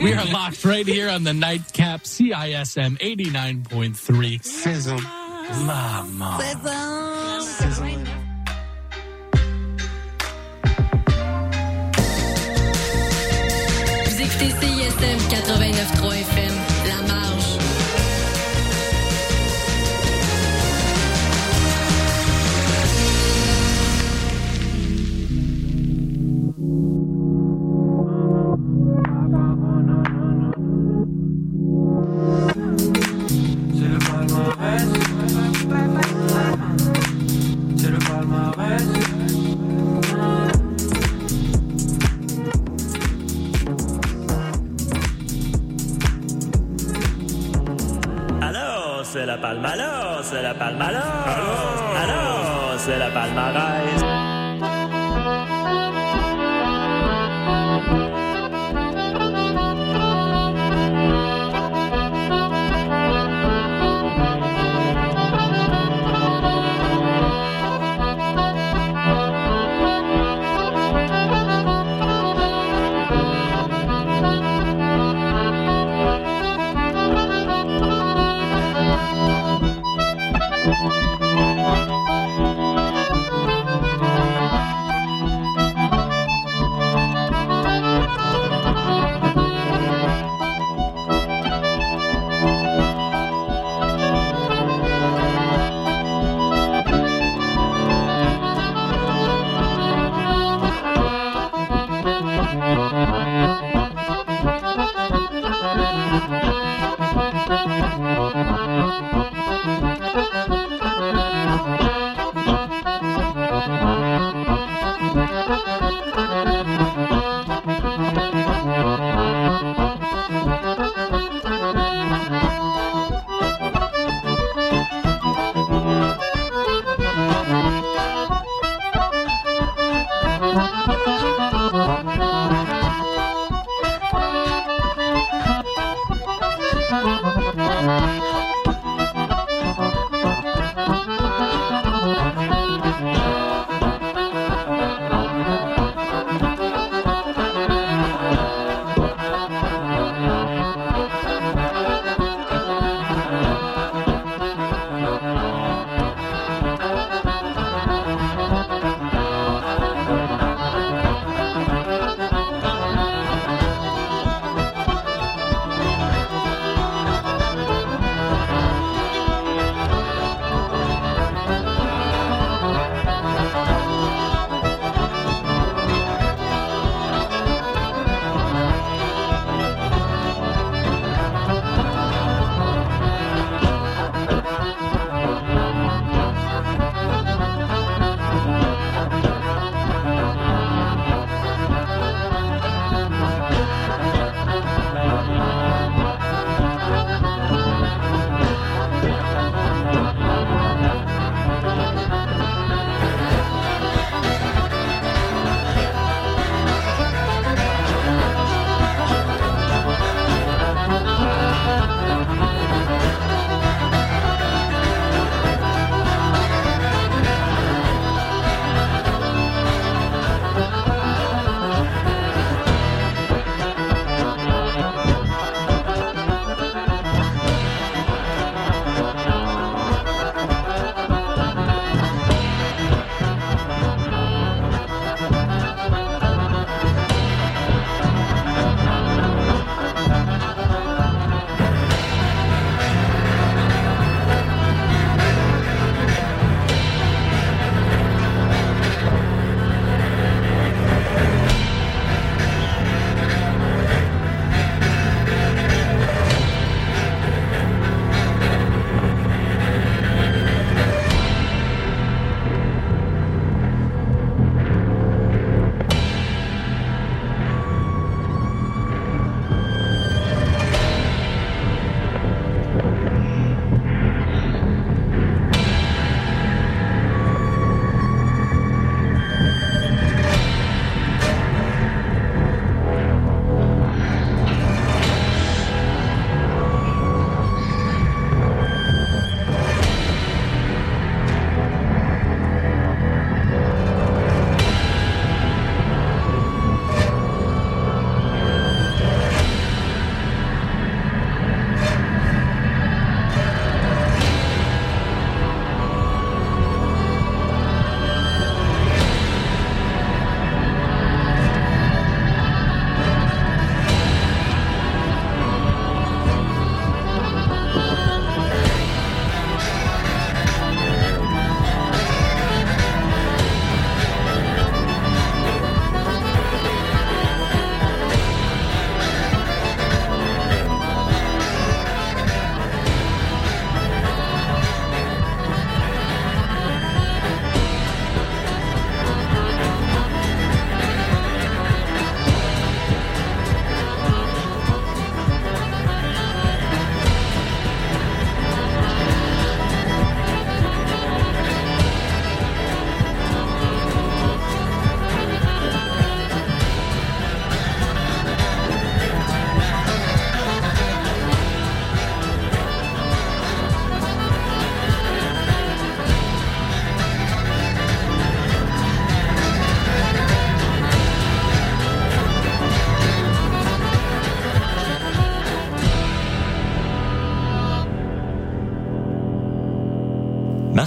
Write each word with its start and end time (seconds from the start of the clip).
we 0.00 0.12
are 0.12 0.24
locked 0.26 0.64
right 0.64 0.86
here 0.86 1.08
on 1.08 1.24
the 1.24 1.32
nightcap 1.32 2.02
CISM 2.02 2.98
89.3. 2.98 4.44
Sizzle. 4.44 5.00
Mama. 5.64 6.38
Vous 14.04 14.20
écoutez 14.20 14.50
CISM 14.60 15.18
89.3 15.30 16.14
FM, 16.20 16.54
La 16.88 16.98
Marge. 17.08 17.41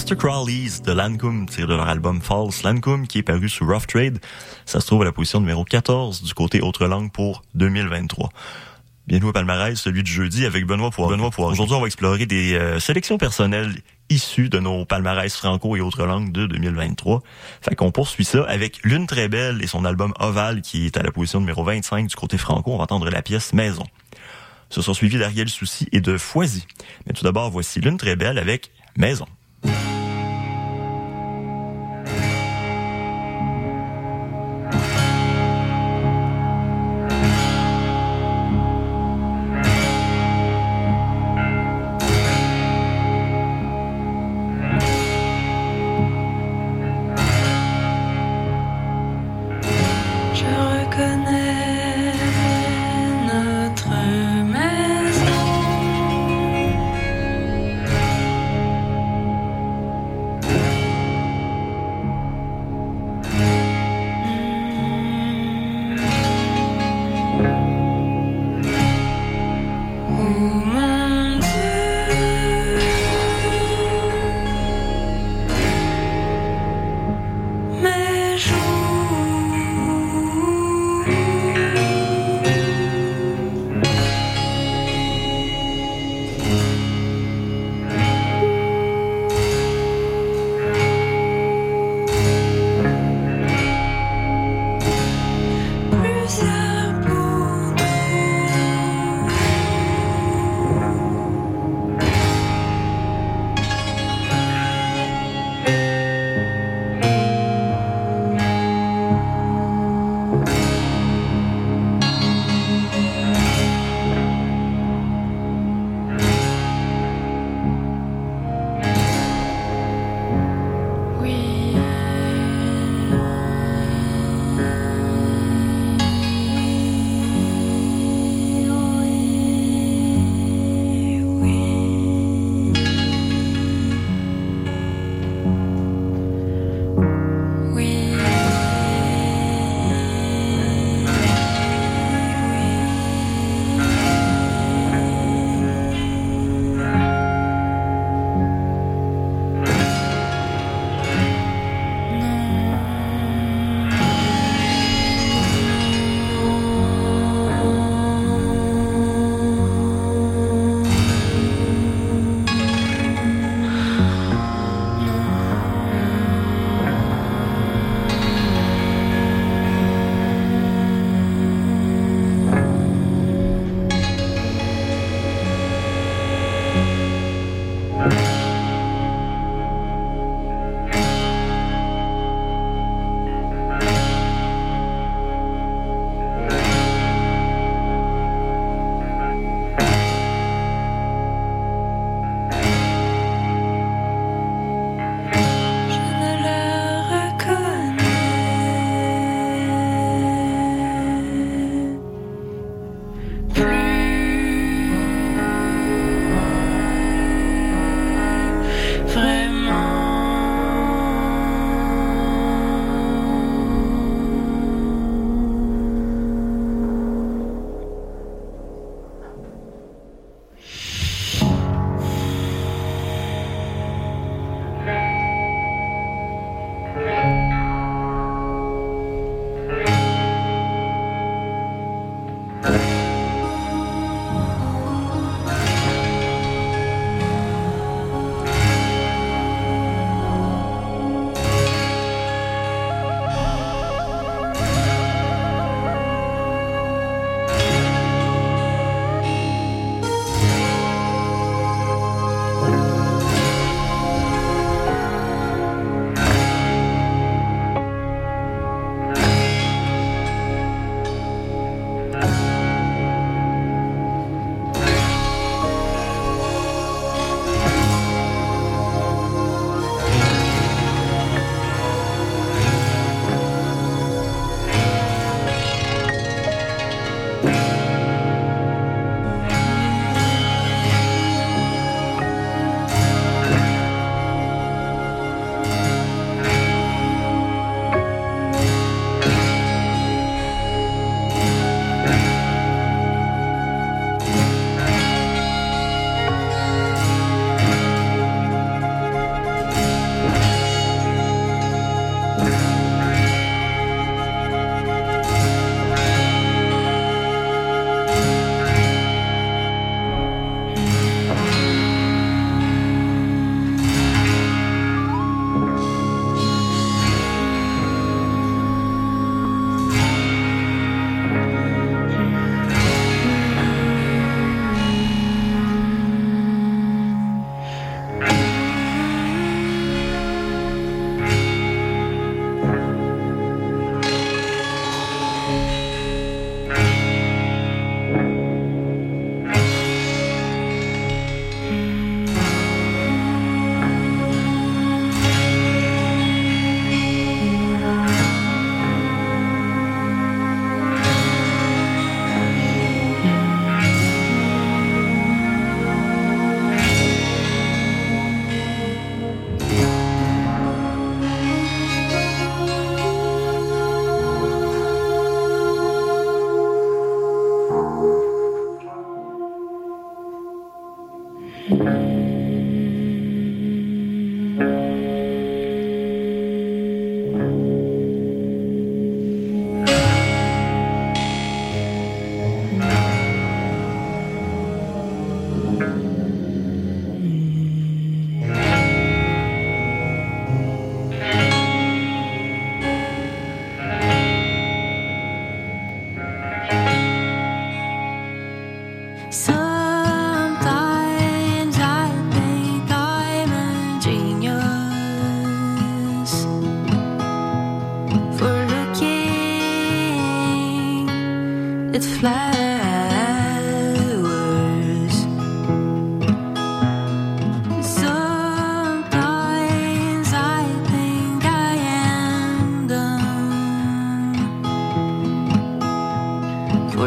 Aleister 0.06 0.28
Crowley's 0.28 0.84
de 0.84 0.92
Lancome, 0.92 1.48
tiré 1.48 1.66
de 1.66 1.74
leur 1.74 1.88
album 1.88 2.22
False 2.22 2.62
Lancome, 2.62 3.08
qui 3.08 3.18
est 3.18 3.24
paru 3.24 3.50
sous 3.50 3.66
Rough 3.66 3.88
Trade. 3.88 4.20
Ça 4.68 4.80
se 4.80 4.86
trouve 4.86 5.02
à 5.02 5.06
la 5.06 5.12
position 5.12 5.40
numéro 5.40 5.64
14 5.64 6.22
du 6.22 6.32
côté 6.36 6.62
Autre 6.62 6.86
Langue 6.86 7.12
pour 7.12 7.42
2023. 7.56 8.30
Bienvenue 9.08 9.30
au 9.32 9.34
palmarès, 9.34 9.74
celui 9.74 10.04
du 10.04 10.12
jeudi 10.12 10.46
avec 10.46 10.68
Benoît 10.68 10.92
Poirier. 10.92 11.16
Benoît 11.16 11.32
Poirier. 11.32 11.54
Aujourd'hui, 11.54 11.76
on 11.76 11.82
va 11.82 11.88
explorer 11.88 12.28
des 12.28 12.54
euh, 12.54 12.80
sélections 12.80 13.18
personnelles 13.18 13.74
issues 14.12 14.48
de 14.50 14.60
nos 14.60 14.86
palmarès 14.86 15.36
franco 15.36 15.76
et 15.76 15.82
autres 15.82 16.06
langues 16.06 16.32
de 16.32 16.46
2023. 16.46 17.24
Fait 17.64 17.74
qu'on 17.74 17.90
poursuit 17.90 18.26
ça 18.26 18.44
avec 18.44 18.84
Lune 18.84 19.08
très 19.08 19.28
belle 19.28 19.64
et 19.64 19.68
son 19.68 19.86
album 19.86 20.14
Oval 20.20 20.62
qui 20.62 20.86
est 20.86 20.98
à 20.98 21.02
la 21.02 21.12
position 21.12 21.40
numéro 21.40 21.64
25 21.64 22.06
du 22.06 22.16
côté 22.16 22.38
franco. 22.38 22.72
On 22.72 22.78
va 22.78 22.84
entendre 22.84 23.10
la 23.10 23.24
pièce 23.24 23.54
Maison. 23.54 23.86
Ce 24.70 24.84
sera 24.84 24.94
suivi 24.94 25.18
d'Ariel 25.18 25.50
Souci 25.50 25.88
et 25.92 26.00
de 26.00 26.16
Foisy. 26.20 26.68
Mais 27.08 27.14
tout 27.14 27.24
d'abord, 27.24 27.50
voici 27.50 27.80
Lune 27.80 27.98
très 27.98 28.16
belle 28.16 28.38
avec 28.38 28.70
Maison. 28.98 29.26
Thank 29.66 30.00
you. 30.00 30.05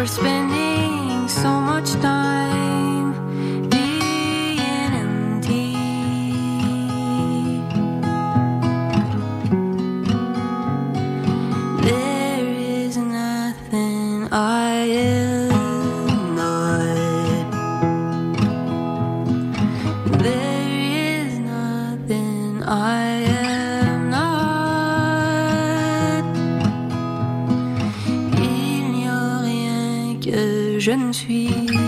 Spending 0.08 1.28
so 1.28 1.60
much 1.60 1.92
time 2.00 2.27
que 30.88 31.12
je 31.12 31.87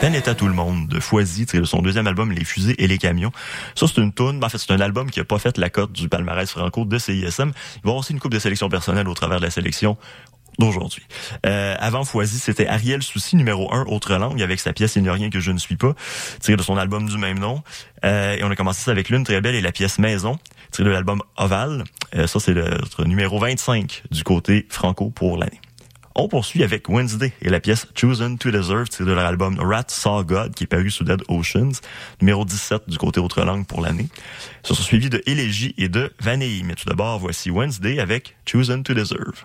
Peine 0.00 0.14
est 0.14 0.28
à 0.28 0.34
tout 0.34 0.46
le 0.46 0.52
monde 0.52 0.88
de 0.88 1.00
Foisy, 1.00 1.46
tiré 1.46 1.60
de 1.60 1.66
son 1.66 1.80
deuxième 1.80 2.06
album 2.06 2.30
Les 2.30 2.44
fusées 2.44 2.74
et 2.82 2.86
les 2.86 2.98
camions. 2.98 3.32
Ça 3.74 3.86
c'est 3.86 4.00
une 4.00 4.12
tune, 4.12 4.44
en 4.44 4.48
fait 4.48 4.58
c'est 4.58 4.72
un 4.72 4.80
album 4.80 5.10
qui 5.10 5.20
a 5.20 5.24
pas 5.24 5.38
fait 5.38 5.56
la 5.56 5.70
cote 5.70 5.92
du 5.92 6.08
palmarès 6.08 6.50
franco 6.50 6.84
de 6.84 6.98
CISM. 6.98 7.14
Il 7.16 7.24
va 7.24 7.50
avoir 7.82 7.96
aussi 7.96 8.12
une 8.12 8.20
coupe 8.20 8.32
de 8.32 8.38
sélection 8.38 8.68
personnelle 8.68 9.08
au 9.08 9.14
travers 9.14 9.38
de 9.38 9.44
la 9.44 9.50
sélection 9.50 9.96
d'aujourd'hui. 10.58 11.02
Euh, 11.46 11.76
avant 11.78 12.04
Foisy, 12.04 12.38
c'était 12.38 12.66
Ariel 12.66 13.02
Souci, 13.02 13.36
numéro 13.36 13.72
1, 13.72 13.86
Autre 13.86 14.14
langue, 14.16 14.42
avec 14.42 14.60
sa 14.60 14.72
pièce 14.74 14.96
Il 14.96 15.02
n'y 15.02 15.08
a 15.08 15.14
rien 15.14 15.30
que 15.30 15.40
je 15.40 15.50
ne 15.50 15.58
suis 15.58 15.76
pas, 15.76 15.94
tiré 16.40 16.56
de 16.56 16.62
son 16.62 16.76
album 16.76 17.08
du 17.08 17.16
même 17.16 17.38
nom. 17.38 17.62
Euh, 18.04 18.36
et 18.36 18.44
on 18.44 18.50
a 18.50 18.56
commencé 18.56 18.82
ça 18.82 18.90
avec 18.90 19.08
Lune 19.08 19.24
très 19.24 19.40
belle 19.40 19.54
et 19.54 19.62
la 19.62 19.72
pièce 19.72 19.98
Maison, 19.98 20.38
tiré 20.72 20.88
de 20.88 20.94
l'album 20.94 21.22
Oval. 21.38 21.84
Euh, 22.14 22.26
ça, 22.26 22.38
c'est 22.38 22.52
le 22.52 22.68
notre 22.68 23.04
numéro 23.04 23.38
25 23.38 24.02
du 24.10 24.24
côté 24.24 24.66
franco 24.68 25.10
pour 25.10 25.38
l'année. 25.38 25.60
On 26.18 26.28
poursuit 26.28 26.64
avec 26.64 26.88
Wednesday 26.88 27.30
et 27.42 27.50
la 27.50 27.60
pièce 27.60 27.86
Chosen 27.94 28.38
to 28.38 28.50
Deserve, 28.50 28.88
tirée 28.88 29.04
de 29.04 29.12
leur 29.12 29.26
album 29.26 29.58
Rat 29.60 29.84
Saw 29.88 30.24
God, 30.24 30.54
qui 30.54 30.64
est 30.64 30.66
paru 30.66 30.90
sous 30.90 31.04
Dead 31.04 31.20
Oceans, 31.28 31.72
numéro 32.22 32.46
17 32.46 32.88
du 32.88 32.96
côté 32.96 33.20
autre 33.20 33.44
langue 33.44 33.66
pour 33.66 33.82
l'année. 33.82 34.08
Ce 34.62 34.72
sont 34.72 34.82
suivis 34.82 35.10
de 35.10 35.22
Élégie 35.26 35.74
et 35.76 35.90
de 35.90 36.10
Vanille. 36.18 36.62
Mais 36.64 36.74
tout 36.74 36.86
d'abord, 36.86 37.18
voici 37.18 37.50
Wednesday 37.50 37.98
avec 37.98 38.34
Chosen 38.46 38.82
to 38.82 38.94
Deserve. 38.94 39.44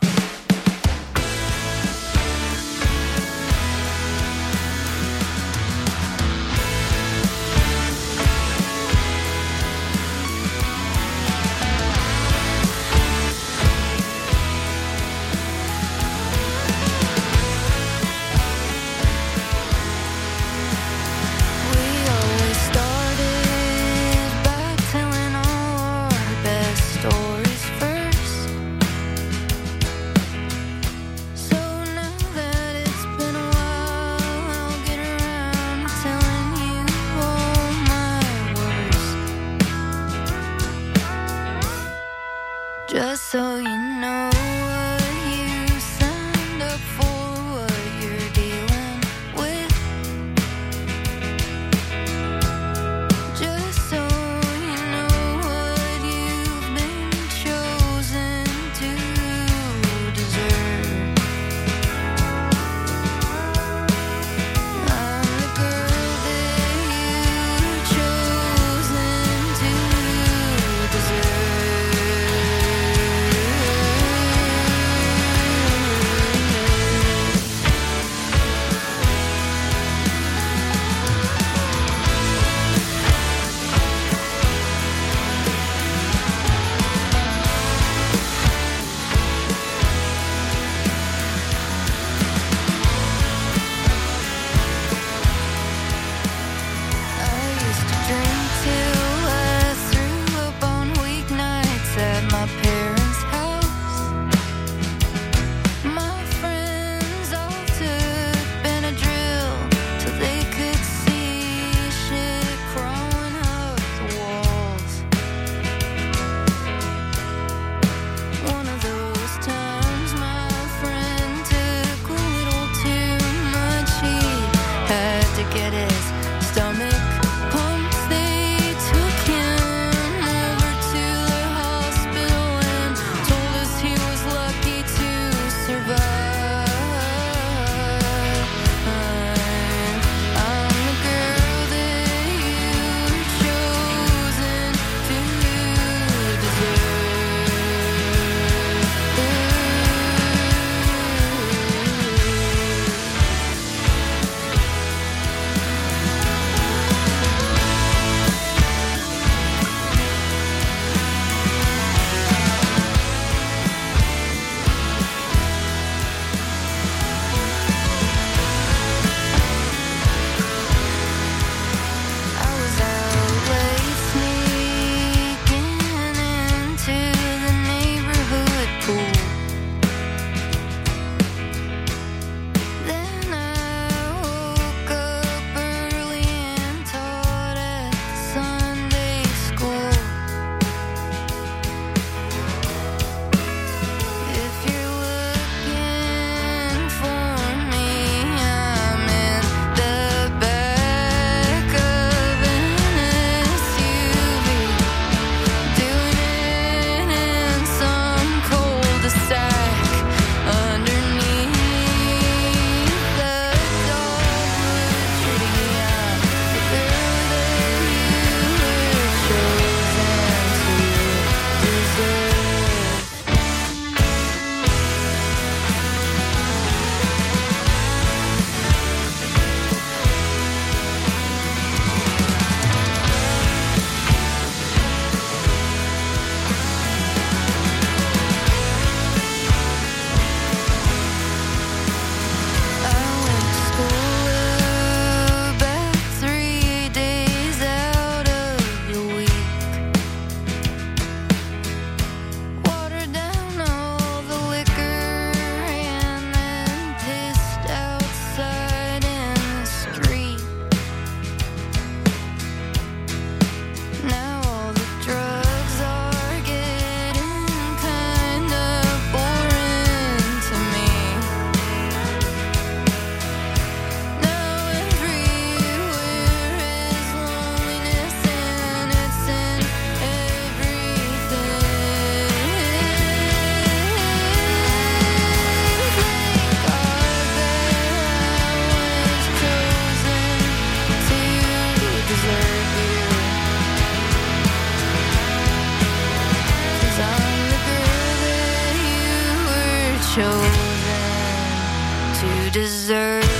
Chosen 300.13 300.52
to 302.19 302.50
deserve. 302.52 303.31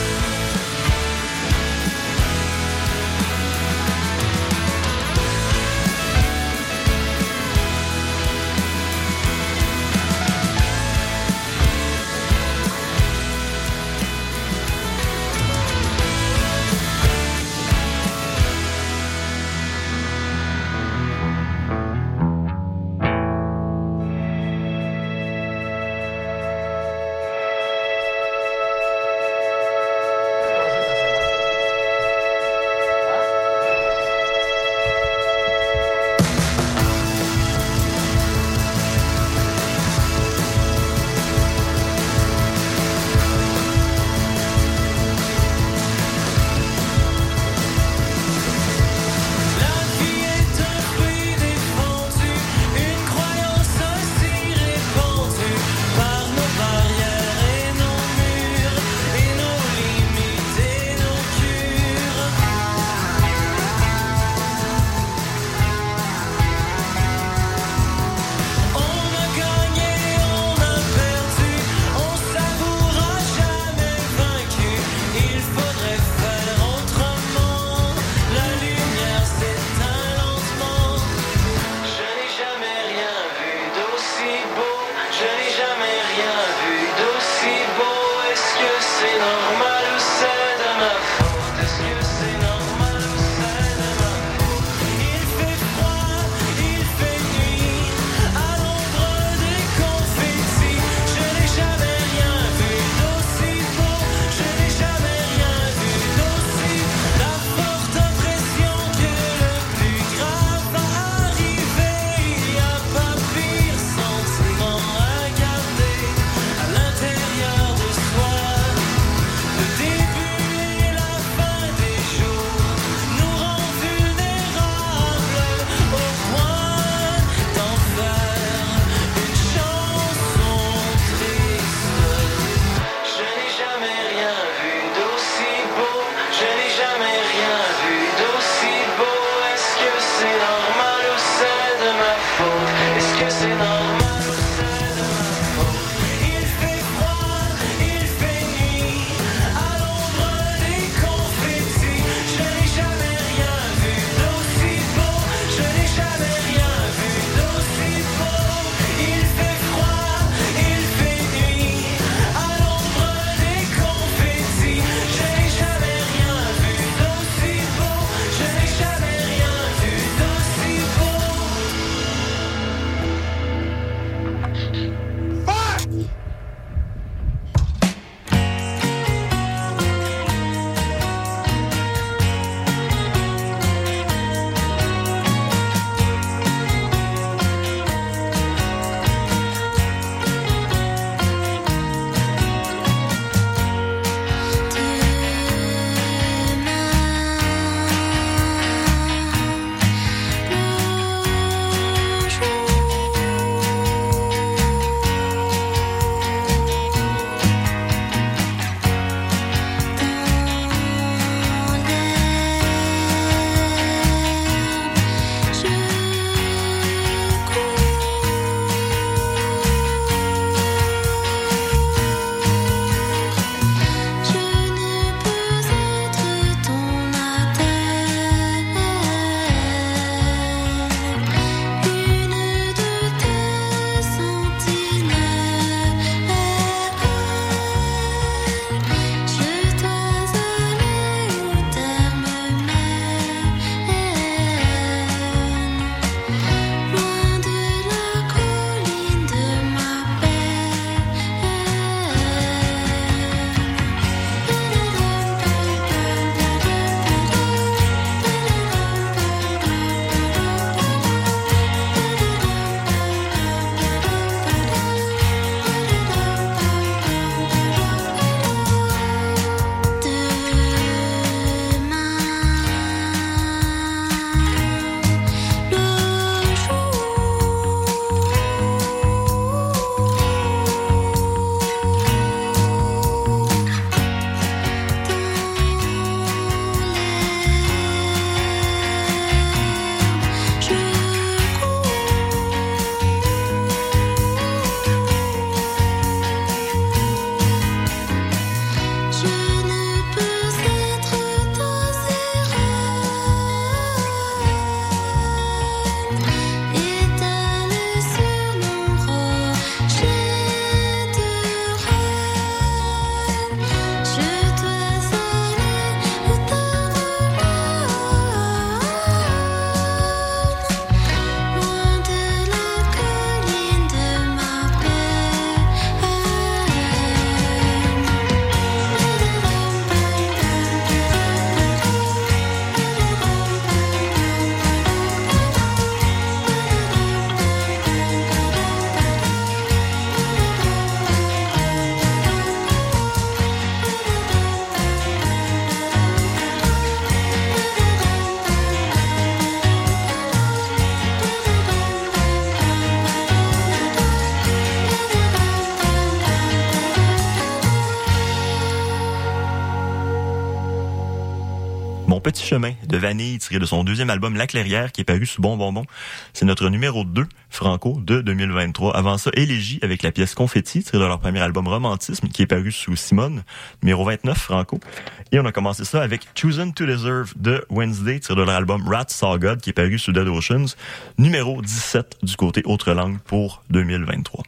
Petit 362.24 362.46
chemin 362.46 362.74
de 362.88 362.98
Vanille 362.98 363.40
tiré 363.40 363.58
de 363.58 363.66
son 363.66 363.84
deuxième 363.84 364.12
album 364.12 364.36
La 364.36 364.46
Clairière 364.46 364.92
qui 364.92 365.02
est 365.02 365.06
paru 365.06 365.26
sous 365.26 365.42
Bon 365.42 365.58
Bonbon. 365.58 365.86
C'est 366.34 366.46
notre 366.46 366.70
numéro 366.70 367.04
2, 367.04 367.26
Franco, 367.50 368.00
de 368.00 368.22
2023. 368.22 368.96
Avant 368.96 369.18
ça, 369.18 369.32
Élégie 369.34 369.80
avec 369.82 370.04
la 370.04 370.12
pièce 370.12 370.36
Confetti 370.36 370.84
tirée 370.84 371.00
de 371.00 371.06
leur 371.06 371.20
premier 371.20 371.40
album 371.40 371.68
Romantisme 371.68 372.28
qui 372.28 372.44
est 372.44 372.48
paru 372.48 372.72
sous 372.72 372.96
Simone, 372.96 373.44
numéro 373.82 374.06
29, 374.06 374.38
Franco. 374.38 374.80
Et 375.32 375.40
on 375.40 375.46
a 375.46 375.52
commencé 375.52 375.84
ça 375.84 376.04
avec 376.04 376.28
Chosen 376.36 376.76
to 376.76 376.86
Deserve 376.86 377.34
de 377.38 377.66
Wednesday 377.72 378.20
tiré 378.20 378.36
de 378.36 378.44
leur 378.44 378.56
album 378.56 378.88
Rat 378.88 379.08
Saw 379.08 379.40
God 379.40 379.60
qui 379.60 379.72
est 379.72 379.74
paru 379.74 379.98
sous 379.98 380.12
Dead 380.12 380.28
Oceans, 380.28 380.76
numéro 381.18 381.60
17 381.60 382.20
du 382.22 382.36
côté 382.36 382.62
autre 382.66 382.94
langue 382.94 383.18
pour 383.20 383.64
2023. 383.72 384.44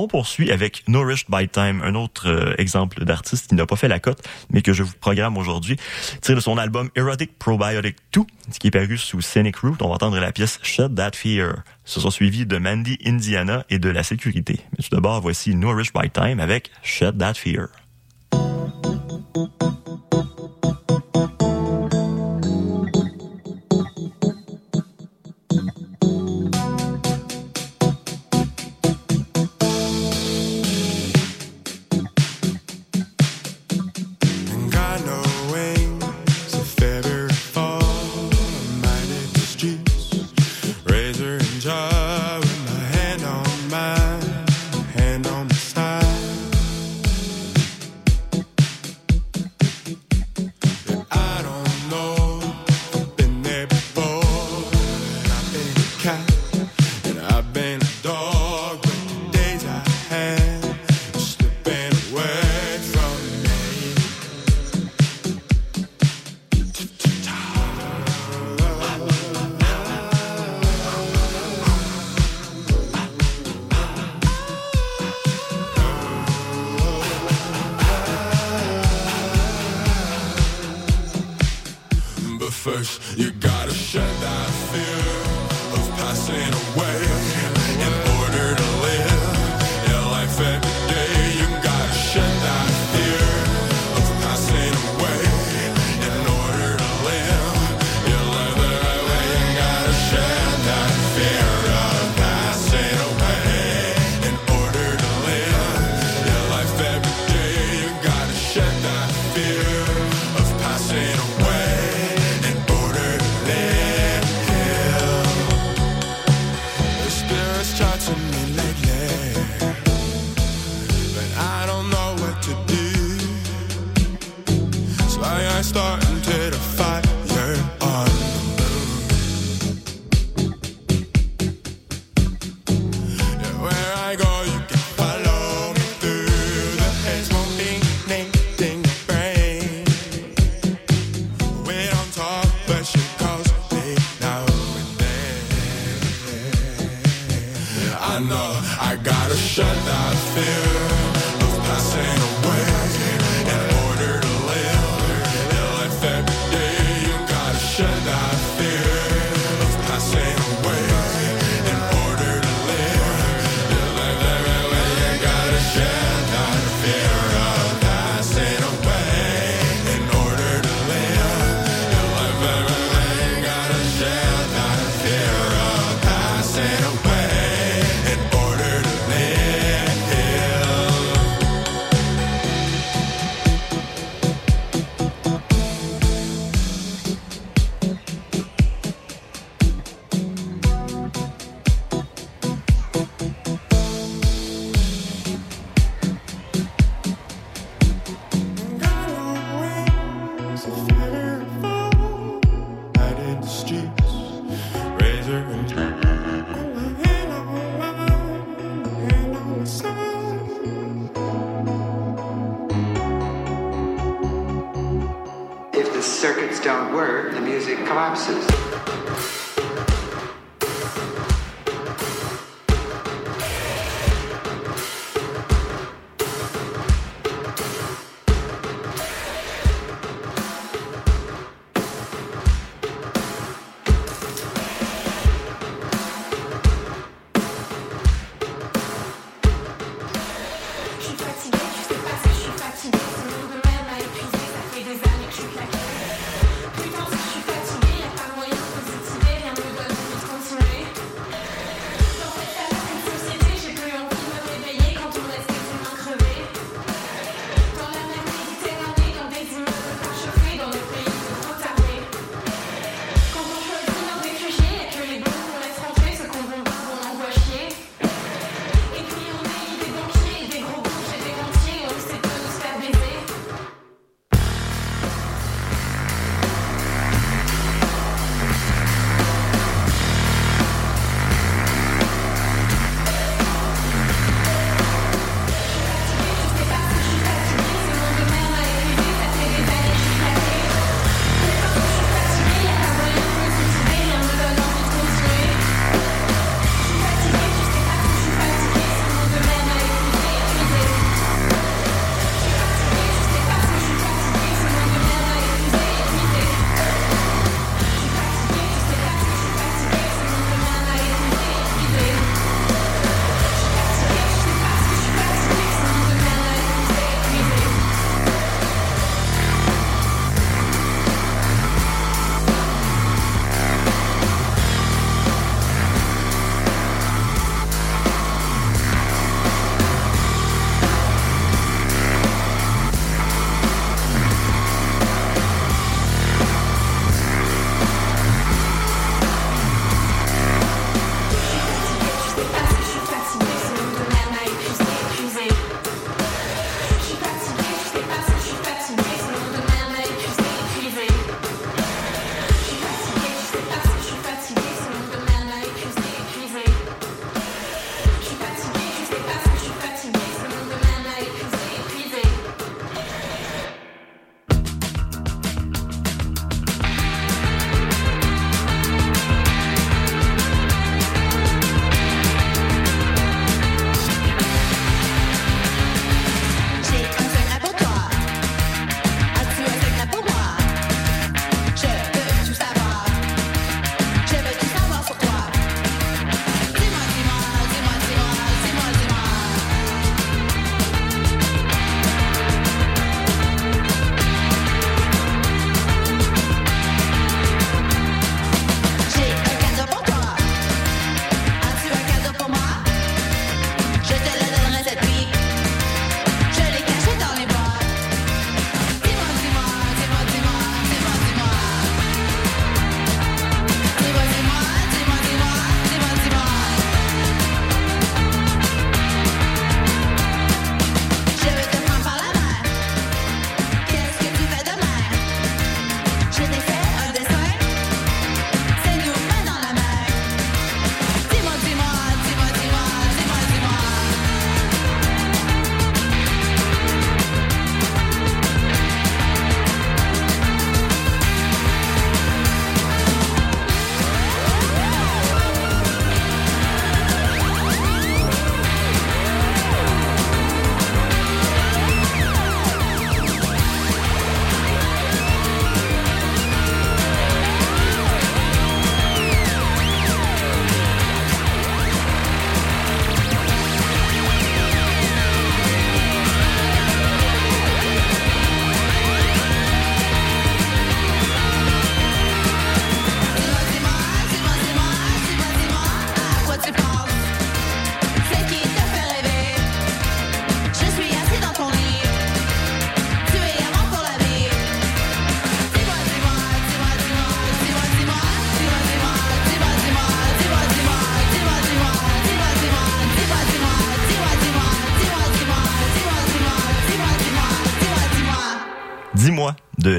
On 0.00 0.06
poursuit 0.06 0.52
avec 0.52 0.84
Nourished 0.86 1.26
by 1.28 1.48
Time, 1.48 1.82
un 1.82 1.96
autre 1.96 2.28
euh, 2.28 2.54
exemple 2.56 3.04
d'artiste 3.04 3.48
qui 3.48 3.56
n'a 3.56 3.66
pas 3.66 3.74
fait 3.74 3.88
la 3.88 3.98
cote, 3.98 4.22
mais 4.48 4.62
que 4.62 4.72
je 4.72 4.84
vous 4.84 4.92
programme 5.00 5.36
aujourd'hui. 5.36 5.76
Tiré 6.20 6.36
de 6.36 6.40
son 6.40 6.56
album 6.56 6.88
Erotic 6.94 7.36
Probiotic 7.36 7.96
2, 8.12 8.20
qui 8.60 8.68
est 8.68 8.70
paru 8.70 8.96
sous 8.96 9.20
Scenic 9.20 9.56
Route. 9.56 9.82
On 9.82 9.88
va 9.88 9.94
entendre 9.94 10.20
la 10.20 10.30
pièce 10.30 10.60
Shut 10.62 10.94
That 10.94 11.16
Fear. 11.16 11.64
Ce 11.84 11.98
sont 11.98 12.12
suivis 12.12 12.46
de 12.46 12.58
Mandy 12.58 12.96
Indiana 13.04 13.64
et 13.70 13.80
de 13.80 13.88
La 13.88 14.04
Sécurité. 14.04 14.60
Mais 14.76 14.84
tout 14.84 14.94
d'abord, 14.94 15.20
voici 15.20 15.56
Nourished 15.56 15.92
by 15.92 16.08
Time 16.10 16.38
avec 16.38 16.70
Shut 16.84 17.18
That 17.18 17.34
Fear. 17.34 17.66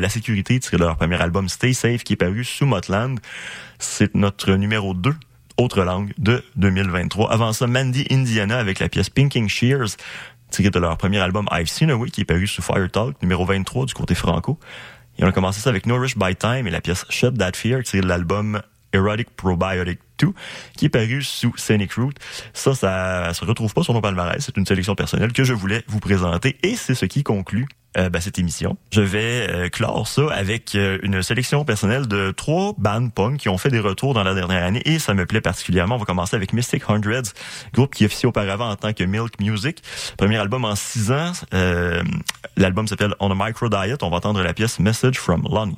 Sécurité, 0.10 0.60
tiré 0.60 0.78
de 0.78 0.84
leur 0.84 0.98
premier 0.98 1.22
album 1.22 1.48
Stay 1.50 1.74
Safe, 1.74 2.04
qui 2.04 2.14
est 2.14 2.18
paru 2.18 2.44
sous 2.44 2.66
Motland. 2.66 3.20
C'est 3.78 4.16
notre 4.16 4.54
numéro 4.54 4.94
2 4.94 5.16
autre 5.60 5.84
langue 5.84 6.14
de 6.18 6.44
2023. 6.56 7.32
Avant 7.32 7.54
ça, 7.54 7.68
Mandy 7.68 8.06
Indiana 8.10 8.58
avec 8.58 8.80
la 8.80 8.90
pièce 8.90 9.10
Pinking 9.10 9.50
Shears, 9.50 9.90
tiré 10.52 10.70
de 10.70 10.80
leur 10.80 10.98
premier 10.98 11.20
album 11.20 11.48
I've 11.52 11.68
Seen 11.68 11.92
a 11.92 11.98
qui 12.12 12.22
est 12.22 12.26
paru 12.26 12.48
sous 12.48 12.62
Fire 12.62 12.90
Talk, 12.90 13.22
numéro 13.22 13.46
23 13.46 13.86
du 13.86 13.94
côté 13.94 14.16
franco. 14.16 14.58
Et 15.18 15.24
on 15.24 15.28
a 15.28 15.32
commencé 15.32 15.60
ça 15.60 15.70
avec 15.70 15.86
Nourish 15.86 16.18
by 16.18 16.36
Time 16.36 16.66
et 16.66 16.72
la 16.72 16.80
pièce 16.80 17.06
Shut 17.10 17.38
That 17.38 17.52
Fear, 17.56 17.82
de 17.94 18.08
l'album 18.08 18.62
Erotic 18.94 19.30
Probiotic 19.36 20.00
2, 20.20 20.30
qui 20.76 20.86
est 20.86 20.90
paru 20.90 21.22
sous 21.24 21.56
Scenic 21.58 21.94
Route. 21.94 22.18
Ça, 22.54 22.76
ça 22.76 23.34
se 23.34 23.46
retrouve 23.46 23.74
pas 23.74 23.84
sur 23.84 23.94
nos 23.94 24.02
palmarès. 24.02 24.44
C'est 24.44 24.58
une 24.58 24.66
sélection 24.66 24.96
personnelle 24.96 25.34
que 25.34 25.44
je 25.44 25.54
voulais 25.54 25.84
vous 25.88 26.00
présenter 26.00 26.58
et 26.64 26.76
c'est 26.76 26.96
ce 26.96 27.06
qui 27.06 27.24
conclut 27.24 27.68
ben, 27.96 28.22
cette 28.22 28.40
émission. 28.40 28.78
Je 28.92 29.02
vais 29.02 29.48
euh, 29.50 29.70
clore 29.70 30.08
ça 30.08 30.22
avec 30.32 30.76
euh, 30.76 31.00
une 31.04 31.22
sélection 31.24 31.66
personnelle 31.66 32.08
de 32.08 32.32
trois 32.32 32.74
bands 32.78 33.10
punk 33.10 33.38
qui 33.38 33.50
ont 33.50 33.58
fait 33.58 33.70
des 33.70 33.80
retours 33.80 34.14
dans 34.14 34.24
la 34.24 34.34
dernière 34.34 34.64
année 34.64 34.82
et 34.86 35.00
ça 35.00 35.14
me 35.14 35.26
plaît 35.26 35.42
particulièrement. 35.42 35.96
On 35.96 35.98
va 35.98 36.06
commencer 36.06 36.36
avec 36.36 36.54
Mystic 36.54 36.84
Hundreds, 36.88 37.34
groupe 37.74 37.96
qui 37.96 38.06
officiait 38.06 38.28
auparavant 38.28 38.70
en 38.70 38.76
tant 38.76 38.94
que 38.94 39.04
Milk 39.04 39.40
Music. 39.40 39.82
Premier 40.18 40.38
album 40.38 40.66
en 40.66 40.76
six 40.76 41.12
ans. 41.12 41.32
Euh, 41.54 42.04
L'album 42.56 42.88
s'appelle 42.88 43.16
On 43.20 43.32
a 43.32 43.48
Micro 43.48 43.70
Diet. 43.70 44.04
On 44.04 44.10
va 44.10 44.18
entendre 44.18 44.42
la 44.44 44.54
pièce 44.54 44.80
Message 44.80 45.18
from 45.18 45.48
Lonnie. 45.50 45.78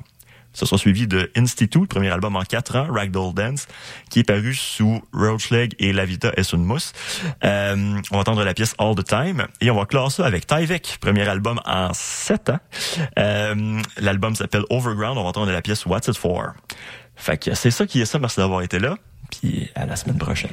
Ça 0.52 0.66
sera 0.66 0.78
suivi 0.78 1.06
de 1.06 1.30
Institute, 1.36 1.88
premier 1.88 2.10
album 2.10 2.36
en 2.36 2.42
quatre 2.42 2.76
ans, 2.76 2.86
Ragdoll 2.90 3.34
Dance, 3.34 3.66
qui 4.10 4.20
est 4.20 4.24
paru 4.24 4.54
sous 4.54 5.02
Roachleg 5.12 5.74
et 5.78 5.92
La 5.92 6.04
Vita 6.04 6.32
est. 6.36 6.52
Euh, 6.52 8.00
on 8.10 8.14
va 8.14 8.20
entendre 8.20 8.44
la 8.44 8.54
pièce 8.54 8.74
All 8.78 8.94
the 8.94 9.04
Time 9.04 9.46
et 9.60 9.70
on 9.70 9.76
va 9.76 9.86
clore 9.86 10.12
ça 10.12 10.26
avec 10.26 10.46
Tyvek, 10.46 10.98
premier 11.00 11.26
album 11.28 11.60
en 11.64 11.90
sept 11.94 12.50
ans. 12.50 12.58
Euh, 13.18 13.80
L'album 13.98 14.34
s'appelle 14.34 14.64
Overground, 14.70 15.18
on 15.18 15.22
va 15.22 15.28
entendre 15.28 15.50
la 15.50 15.62
pièce 15.62 15.86
What's 15.86 16.08
It 16.08 16.16
For. 16.16 16.52
Fait 17.16 17.38
que 17.38 17.54
c'est 17.54 17.70
ça 17.70 17.86
qui 17.86 18.00
est 18.00 18.06
ça, 18.06 18.18
merci 18.18 18.40
d'avoir 18.40 18.62
été 18.62 18.78
là, 18.78 18.96
puis 19.30 19.70
à 19.74 19.86
la 19.86 19.96
semaine 19.96 20.18
prochaine. 20.18 20.50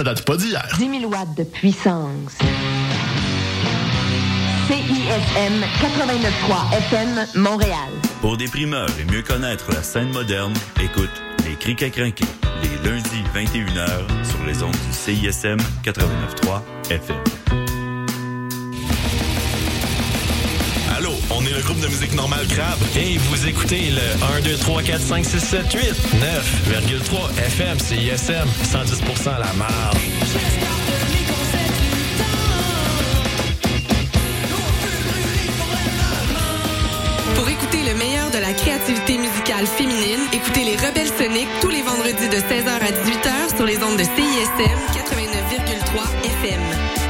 Ça 0.00 0.04
date 0.04 0.24
pas 0.24 0.36
d'hier. 0.38 0.66
10 0.78 1.00
000 1.00 1.12
watts 1.12 1.36
de 1.36 1.44
puissance. 1.44 2.38
CISM 4.66 5.60
89.3 5.78 6.78
FM 6.78 7.42
Montréal. 7.42 7.90
Pour 8.22 8.38
des 8.38 8.46
primeurs 8.46 8.88
et 8.98 9.04
mieux 9.12 9.20
connaître 9.20 9.70
la 9.72 9.82
scène 9.82 10.10
moderne, 10.12 10.54
écoute 10.82 11.10
Les 11.46 11.54
Criques 11.54 11.82
à 11.82 11.90
crinquer, 11.90 12.24
les 12.62 12.88
lundis 12.88 13.24
21h 13.34 14.24
sur 14.24 14.42
les 14.46 14.62
ondes 14.62 14.72
du 14.72 14.92
CISM 14.92 15.58
89.3 15.84 16.62
FM. 16.90 17.39
On 21.30 21.44
est 21.44 21.52
le 21.52 21.62
groupe 21.62 21.80
de 21.80 21.88
musique 21.88 22.14
normale 22.14 22.46
Crabe. 22.48 22.78
Et 22.96 23.18
vous 23.18 23.46
écoutez 23.46 23.90
le 23.90 24.36
1, 24.38 24.40
2, 24.42 24.56
3, 24.56 24.82
4, 24.82 25.00
5, 25.00 25.24
6, 25.24 25.40
7, 25.40 25.72
8, 25.72 25.82
9,3 26.70 27.38
FM, 27.38 27.78
CISM, 27.78 28.48
110% 28.64 29.28
à 29.28 29.38
la 29.38 29.52
marge. 29.54 29.96
Pour 37.34 37.48
écouter 37.48 37.82
le 37.86 37.94
meilleur 37.98 38.30
de 38.30 38.38
la 38.38 38.52
créativité 38.52 39.18
musicale 39.18 39.66
féminine, 39.66 40.20
écoutez 40.32 40.64
les 40.64 40.76
Rebelles 40.76 41.12
Soniques 41.18 41.48
tous 41.60 41.70
les 41.70 41.82
vendredis 41.82 42.28
de 42.28 42.36
16h 42.36 42.68
à 42.68 42.90
18h 42.90 43.56
sur 43.56 43.66
les 43.66 43.78
ondes 43.82 43.98
de 43.98 44.04
CISM 44.04 44.78
89,3 44.94 46.00
FM. 46.24 47.09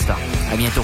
Benstar. 0.01 0.17
À 0.51 0.55
bientôt. 0.55 0.83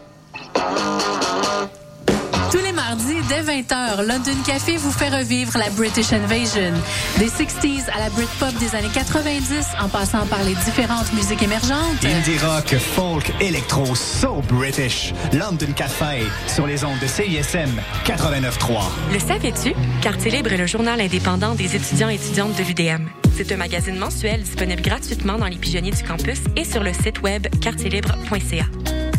Tous 2.51 2.57
les 2.57 2.73
mardis, 2.73 3.15
dès 3.29 3.43
20h, 3.43 4.05
London 4.05 4.35
Café 4.45 4.75
vous 4.75 4.91
fait 4.91 5.07
revivre 5.07 5.57
la 5.57 5.69
British 5.69 6.11
Invasion. 6.11 6.73
Des 7.17 7.29
60s 7.29 7.89
à 7.95 7.99
la 7.99 8.09
Britpop 8.09 8.53
des 8.59 8.75
années 8.75 8.91
90, 8.93 9.67
en 9.81 9.87
passant 9.87 10.25
par 10.25 10.43
les 10.43 10.53
différentes 10.55 11.13
musiques 11.13 11.41
émergentes. 11.43 12.03
Indie 12.03 12.37
rock, 12.39 12.75
folk, 12.75 13.31
électro, 13.39 13.95
so 13.95 14.41
British. 14.49 15.13
London 15.31 15.71
Café, 15.73 16.23
sur 16.45 16.67
les 16.67 16.83
ondes 16.83 16.99
de 16.99 17.07
CISM 17.07 17.79
89.3. 18.05 18.81
Le 19.13 19.19
savais-tu? 19.19 19.73
Quartier 20.01 20.31
Libre 20.31 20.51
est 20.51 20.57
le 20.57 20.67
journal 20.67 20.99
indépendant 20.99 21.55
des 21.55 21.73
étudiants 21.73 22.09
et 22.09 22.15
étudiantes 22.15 22.55
de 22.57 22.63
l'UDM. 22.63 23.07
C'est 23.37 23.49
un 23.53 23.57
magazine 23.57 23.97
mensuel 23.97 24.43
disponible 24.43 24.81
gratuitement 24.81 25.37
dans 25.37 25.47
les 25.47 25.55
pigeonniers 25.55 25.91
du 25.91 26.03
campus 26.03 26.41
et 26.57 26.65
sur 26.65 26.83
le 26.83 26.91
site 26.91 27.21
web 27.21 27.47
quartierlibre.ca. 27.61 28.65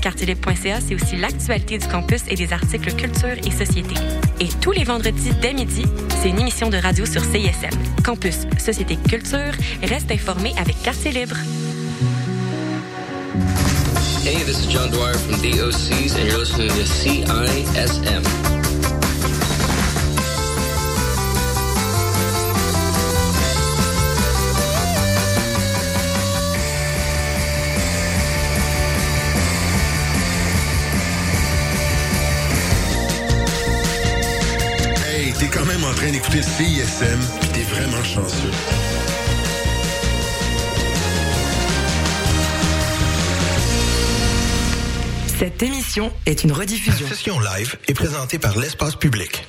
Quartierlibre.ca, 0.02 0.80
c'est 0.80 0.94
aussi 0.94 1.16
l'actualité 1.16 1.78
du 1.78 1.86
campus 1.86 2.22
et 2.28 2.34
des 2.34 2.52
articles 2.52 2.92
culture 2.94 3.36
et 3.46 3.50
société. 3.50 3.94
Et 4.40 4.48
tous 4.60 4.72
les 4.72 4.84
vendredis 4.84 5.30
dès 5.40 5.54
midi, 5.54 5.84
c'est 6.20 6.30
une 6.30 6.40
émission 6.40 6.68
de 6.68 6.76
radio 6.76 7.06
sur 7.06 7.22
CISM. 7.22 7.70
Campus, 8.04 8.46
société, 8.58 8.96
culture, 8.96 9.52
reste 9.82 10.10
informé 10.10 10.52
avec 10.58 10.80
Quartier 10.82 11.12
Libre. 11.12 11.36
Même 35.72 35.84
en 35.84 35.94
train 35.94 36.10
d'écouter 36.10 36.42
CISM, 36.42 37.18
pis 37.40 37.48
t'es 37.48 37.62
vraiment 37.62 38.04
chanceux. 38.04 38.50
Cette 45.38 45.62
émission 45.62 46.12
est 46.26 46.44
une 46.44 46.52
rediffusion. 46.52 47.06
La 47.08 47.14
session 47.14 47.40
live 47.40 47.76
est 47.88 47.94
présentée 47.94 48.38
par 48.38 48.58
l'espace 48.58 48.96
public. 48.96 49.46